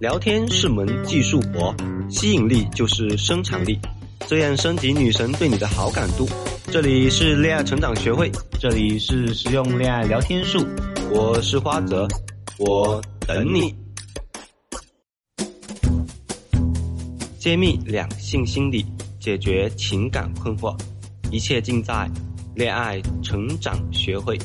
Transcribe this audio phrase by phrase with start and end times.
[0.00, 1.74] 聊天是门技术活，
[2.10, 3.78] 吸引力就是生产力，
[4.26, 6.28] 这样升级女神对你的好感度。
[6.66, 10.66] 这里是恋爱成长学会，这里是实用恋爱聊天术，
[11.12, 12.08] 我是花泽，
[12.58, 13.72] 我等你。
[17.38, 18.84] 揭秘两性心理，
[19.20, 20.76] 解决情感困惑，
[21.30, 22.10] 一切尽在
[22.56, 24.36] 恋爱成长学会。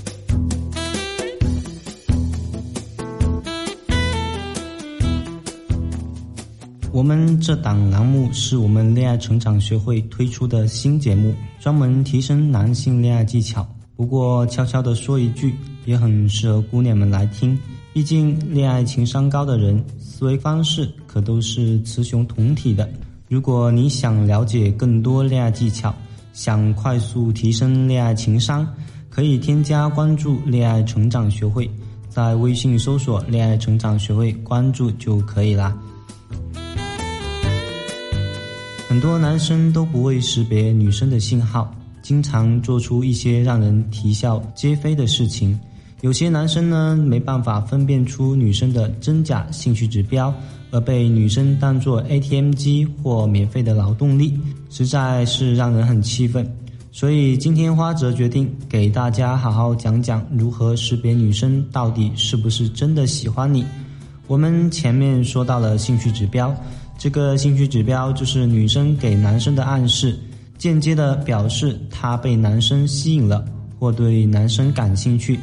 [7.00, 13.66] 我们这档栏目是我们恋爱成长学会推出的新节目，专门提升男性恋爱技巧。
[13.96, 17.58] 不过悄悄的说一句，也很适合姑娘们来听。
[17.94, 22.90] 毕竟恋爱情商高的人，思维方式可都是雌雄同体的。
[23.30, 25.96] 如果你想了解更多恋爱技巧，
[26.34, 28.68] 想快速提升恋爱情商，
[29.10, 31.72] 可以添加关注恋爱成长学会，
[32.10, 35.74] 在微信搜索恋爱成长学会关注就可以啦。
[38.90, 45.58] 很多男生都不会识别女生的信号，经常做出一些让人啼笑皆非的事情。
[46.02, 50.34] 有些男生呢，没办法分辨出女生的真假兴趣指标，
[50.72, 54.40] 而被女生当作 ATM 机或免费的劳动力，
[54.72, 56.52] 实在是让人很气愤。
[56.92, 63.64] 所以今天花泽决定给大家好好讲讲如何识别女生到底是不是真的喜欢你。
[64.26, 66.52] 我们前面说到了兴趣指标。
[67.00, 70.20] 这个兴趣指标就是女生给男生的暗示，
[70.58, 73.46] 间接的表示她被男生吸引了
[73.80, 75.40] 或对男生感兴趣。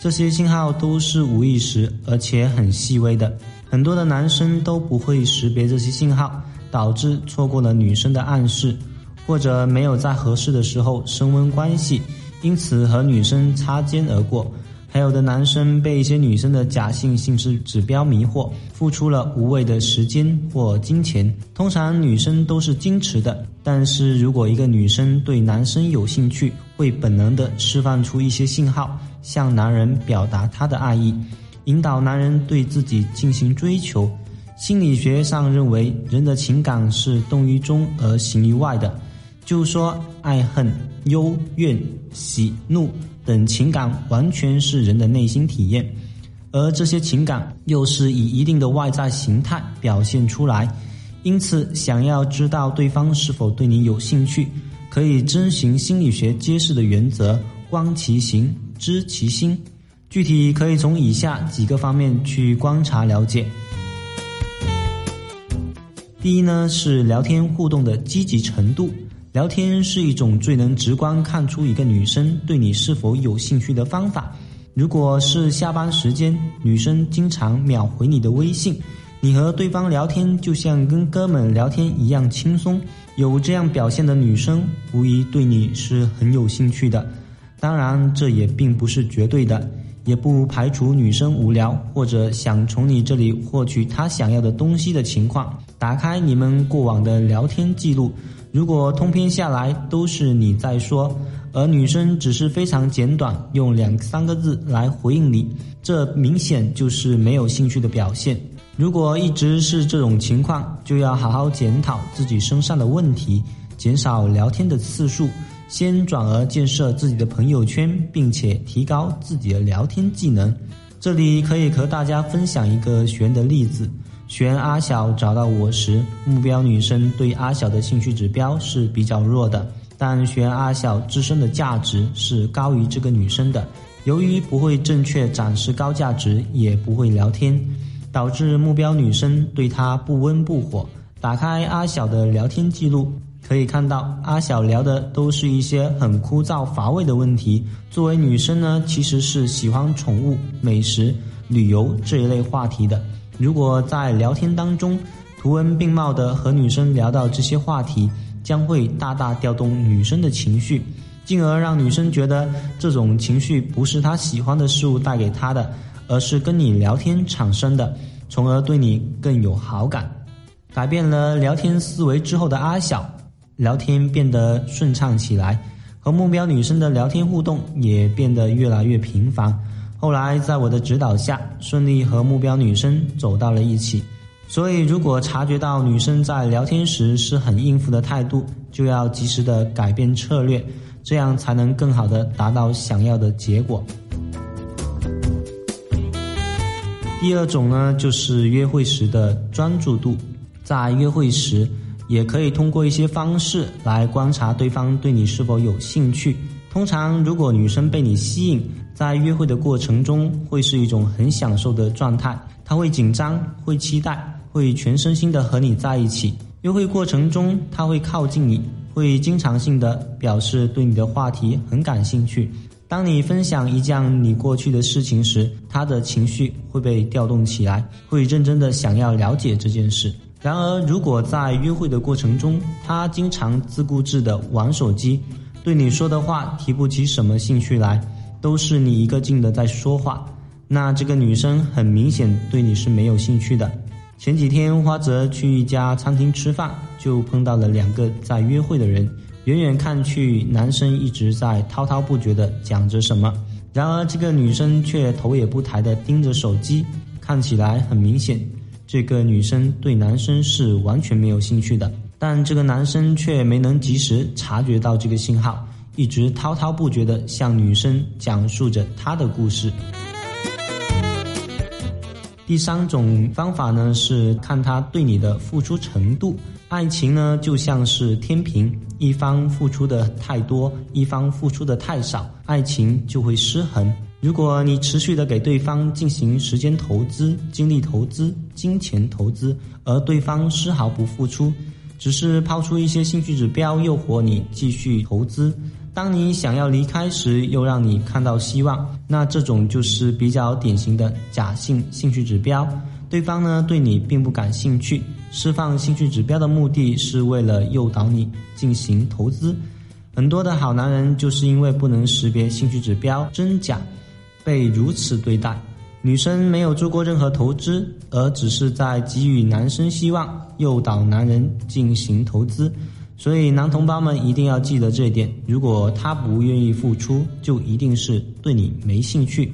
[0.00, 3.32] 这些信号都是无意识而且很细微的，
[3.70, 8.76] 很多的男生都不会识别这些信号，导致错过了女生的暗示，
[9.24, 12.02] 或者没有在合适的时候升温关系，
[12.42, 14.52] 因此和女生擦肩而过。
[14.88, 21.32] 还有的男生被一些女生的假性性质指标迷惑，付出了无谓的时间或金钱。
[21.54, 31.14] 通常女生都是矜持的，但是如果一个女生对男生有兴趣，会本能的释放出一些信号，向男人表达她的爱意，
[31.64, 34.10] 引导男人对自己进行追求。
[34.56, 38.98] 心理学上认为，人的情感是动于中而行于外的，
[39.46, 40.70] 就是说爱恨、
[41.04, 41.80] 忧怨、
[42.12, 42.90] 喜怒。
[43.24, 45.84] 等情感完全是人的内心体验，
[46.52, 50.72] 而这些情感又是以一定的外在形态表现出来。
[51.24, 54.46] 因此，想要知道对方是否对你有兴趣，
[54.88, 57.36] 可以遵循心理学揭示的原则：
[57.68, 59.60] 观其行，知其心。
[60.08, 63.44] 具体可以从以下几个方面去观察了解。
[66.22, 68.88] 第一呢，是聊天互动的积极程度。
[69.36, 74.34] 聊天是一种最能直观看出一个女生对你是否有兴趣的方法。
[74.72, 78.80] 如果是下班时间，女生经常秒回你的微信，
[79.20, 82.80] 你和对方聊天就像跟哥们聊天一样轻松。
[83.16, 84.64] 有这样表现的女生，
[84.94, 87.06] 无疑对你是很有兴趣的。
[87.60, 89.70] 当然，这也并不是绝对的，
[90.06, 95.58] 也不排除女生无聊或者想从你这里获取她想要的东西的情况。
[95.78, 98.10] 打开你们过往的聊天记录。
[98.56, 101.14] 如果通篇下来都是你在说，
[101.52, 108.34] 而女生只是非常简短，用两三个字来回应你，这明显就是没有兴趣的表现。
[108.74, 113.42] 如果一直是这种情况，就要好好检讨自己身上的问题，
[113.76, 115.28] 减少聊天的次数，
[115.68, 120.50] 先转而建设自己的朋友圈，并且提高自己的聊天技能。
[120.98, 123.86] 这里可以和大家分享一个悬的例子。
[124.28, 133.66] 选阿小找到我时，目标女生对阿小的兴趣指标是比较弱的，但选阿小自身的价值是高于这个女生的。
[134.04, 137.60] 由于不会正确展示高价值，也不会聊天，
[138.12, 140.86] 导致目标女生对她不温不火。
[141.20, 143.12] 打开阿小的聊天记录，
[143.46, 147.64] 可以看到阿小聊的都是一些很枯燥乏味的问题。
[147.90, 151.14] 作为女生呢，其实是喜欢宠物、美食、
[151.48, 153.02] 旅游这一类话题的。
[153.38, 154.98] 如果在聊天当中
[155.38, 158.10] 图文并茂的和女生聊到这些话题，
[158.42, 160.82] 将会大大调动女生的情绪，
[161.24, 162.48] 进而让女生觉得
[162.78, 165.70] 这种情绪不是她喜欢的事物带给她的，
[166.08, 167.94] 而是跟你聊天产生的，
[168.28, 170.10] 从而对你更有好感。
[170.72, 173.08] 改变了聊天思维之后的阿小，
[173.56, 175.58] 聊天变得顺畅起来，
[175.98, 179.58] 和目标女生的聊天互动也变得越来越频繁。
[179.98, 184.02] 后来，在我的指导下，顺利和目标女生走到了一起。
[184.48, 190.64] 所以，如果察觉到女生在聊天时是很应付的态度，就要及时的改变策略，
[191.02, 193.84] 这样才能更好的达到想要的结果。
[197.20, 200.16] 第二种呢，就是约会时的专注度。
[200.62, 201.68] 在约会时，
[202.06, 206.36] 也可以通过一些方式来观察对方对你是否有兴趣。
[206.70, 208.62] 通常，如果女生被你吸引，
[208.96, 212.34] 在约会的过程中会是一种很享受的状态，
[212.64, 216.34] 他会紧张，会期待，会全身心的和你在一起。
[216.62, 218.58] 约会过程中，他会靠近你，
[218.94, 222.50] 会经常性的表示对你的话题很感兴趣。
[222.88, 230.10] 当你分享一件你过去的事情时，他的情绪会被调动起来，会认真的想要了解这件事。
[230.40, 235.20] 然而，如果在约会的过程中，他经常自顾自的玩手机，
[235.62, 238.00] 对你说的话提不起什么兴趣来，
[238.46, 240.24] 都是你一个劲的在说话，
[240.68, 243.68] 那这个女生很明显对你是没有兴趣的。
[244.18, 249.10] 前几天，花泽去一家餐厅吃饭，就碰到了两个在约会的人。
[249.46, 253.34] 远远看去，男生一直在滔滔不绝地讲着什么，
[253.72, 256.86] 然而这个女生却头也不抬地盯着手机，
[257.20, 258.40] 看起来很明显，
[258.86, 261.92] 这个女生对男生是完全没有兴趣的。
[262.16, 265.66] 但这个男生却没能及时察觉到这个信号，
[265.96, 269.72] 一直滔滔不绝地向女生讲述着他的故事。
[272.46, 276.36] 第三种方法呢，是看他对你的付出程度。
[276.68, 278.72] 爱情呢，就像是天平。
[278.98, 283.92] 一方付出的太多，一方付出的太少，爱情就会失衡。
[284.20, 291.52] 如果你持续的给对方进行时间投资、精力投资、金钱投资，而对方丝毫不付出，
[291.98, 295.52] 只是抛出一些兴趣指标诱惑你继续投资，
[295.96, 302.68] 当你想要离开时又让你看到希望，那这种就是比较典型的假性兴趣指标。
[303.08, 305.02] 对方呢对你并不感兴趣。
[305.32, 309.56] 释放兴趣指标的目的是为了诱导你进行投资。
[310.14, 313.80] 很多的好男人就是因为不能识别兴趣指标真假，
[314.44, 315.58] 被如此对待。
[316.02, 322.70] 女生没有做过任何投资，而只是在给予男生希望，诱导男人进行投资。
[323.16, 329.52] 所以男同胞们一定要记得这一点：如果他不愿意付出，就一定是对你没兴趣。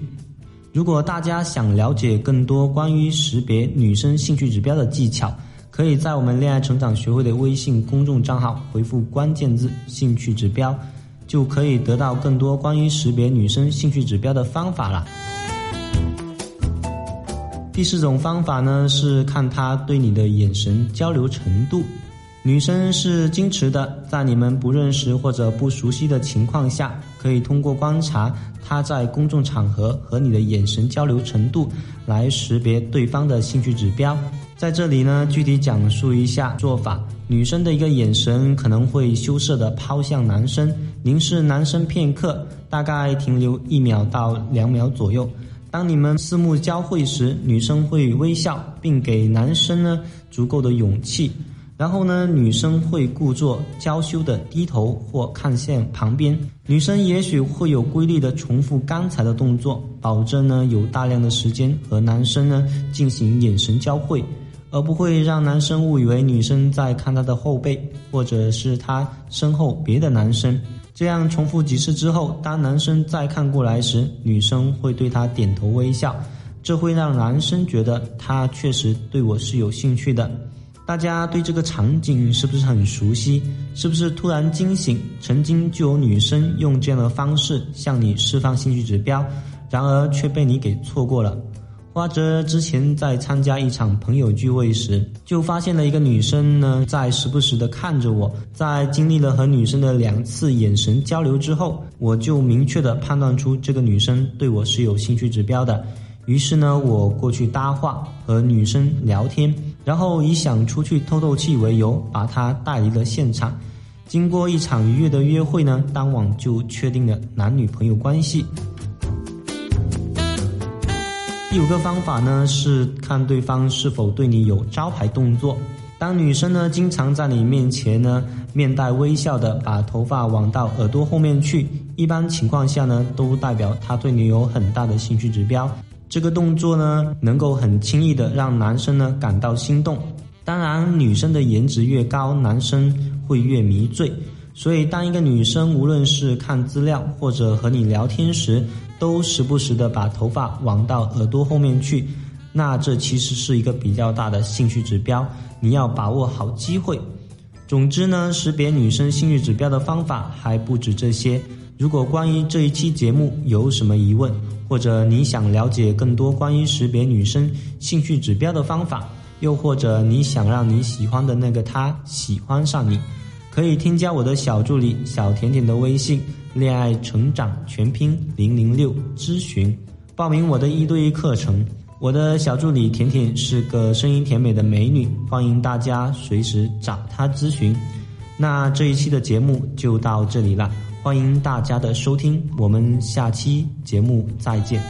[0.72, 5.32] 如果大家想了解更多关于识别女生兴趣指标的技巧，
[5.70, 10.76] 可以在我们恋爱成长学会的微信公众账号回复关键字“兴趣指标”，
[11.28, 15.06] 就可以得到更多关于识别女生兴趣指标的方法了。
[17.72, 21.82] 第四种方法呢，是看她对你的眼神交流程度。
[22.44, 31.68] 女生是矜持的，在你们不认识或者不熟悉的情况下，可以通过观察她在公众场合和你的眼神交流程度，
[32.04, 34.18] 来识别对方的兴趣指标。
[34.56, 37.00] 在这里呢，具体讲述一下做法。
[37.28, 40.72] 女生的一个眼神可能会羞涩地抛向男生，
[41.04, 45.30] 凝视男生片刻，大概停留一秒到两秒左右。
[45.70, 51.30] 当你们四目交汇时，女生会微笑，并给男生呢足够的勇气。
[51.82, 56.38] 然后呢，女生会故作娇羞的低头或看向旁边。
[56.64, 64.24] 女生也许会有规律的重复刚才的动作，保证呢有大量的时间和男生呢进行眼神交汇。
[64.70, 67.76] 而不会让男生误以为女生在看他的后背，
[68.12, 70.56] 或者是他身后别的男生。
[70.94, 76.14] 这样重复几次之后，当男生再看过来时，女生会对他点头微笑，
[76.62, 80.30] 这会让男生觉得他确实对我是有兴趣的。
[80.84, 83.42] 大家对这个场景是不是很熟悉？
[83.74, 85.00] 是不是突然惊醒？
[85.20, 89.24] 曾经就有女生用这样的方式向你释放兴趣指标，
[89.70, 91.38] 然而却被你给错过了。
[91.94, 98.34] 花泽之前在参加一场朋友聚会时，就发现了一个女生呢，在时不时的看着我。
[98.52, 105.84] 在经历了和女生的两次眼神交流之后，我就明确的判断出这个女生对我是有兴趣指标的。
[106.24, 113.58] 于是呢，我过去搭话和女生聊天，然后以想出去透透气为由，把她带离了现场。
[114.06, 118.44] 经过一场愉悦的约会呢，当晚就确定了男女朋友关系。
[121.50, 125.56] 第五个方法呢，是看对方是否对你有招牌动作。
[125.98, 135.70] 当女生呢经常在你面前呢面带微笑的把头发往到耳朵后面去，一般情况下呢都代表她对你有很大的兴趣指标。
[136.12, 139.96] 这个动作呢能够很轻易的让男生呢感到心动。
[140.44, 142.94] 当然，女生的颜值越高，男生
[143.26, 144.12] 会越迷醉。
[144.52, 148.62] 所以，当一个女生无论是看资料或者和你聊天时，
[148.98, 152.06] 都时不时的把头发往到耳朵后面去，
[152.52, 155.26] 那这其实是一个比较大的兴趣指标，
[155.60, 157.00] 你要把握好机会。
[157.66, 161.40] 总之呢，识别女生兴趣指标的方法还不止这些。
[161.78, 164.30] 如果关于这一期节目有什么疑问，
[164.72, 169.06] 或者你想了解更多关于识别女生兴趣指标的方法，
[169.40, 172.98] 又或者你想让你喜欢的那个他喜欢上你，
[173.50, 176.22] 可以添加我的小助理小甜甜的微信
[176.56, 179.76] “恋爱成长全拼零零六”咨询，
[180.16, 181.62] 报名我的一对一课程。
[181.98, 187.76] 我的小助理甜甜是个声音甜美的美女，欢迎大家随时找她咨询。
[188.38, 194.80] 那这一期的节目就到这里了，欢迎大家的收听，我们下期节目再见。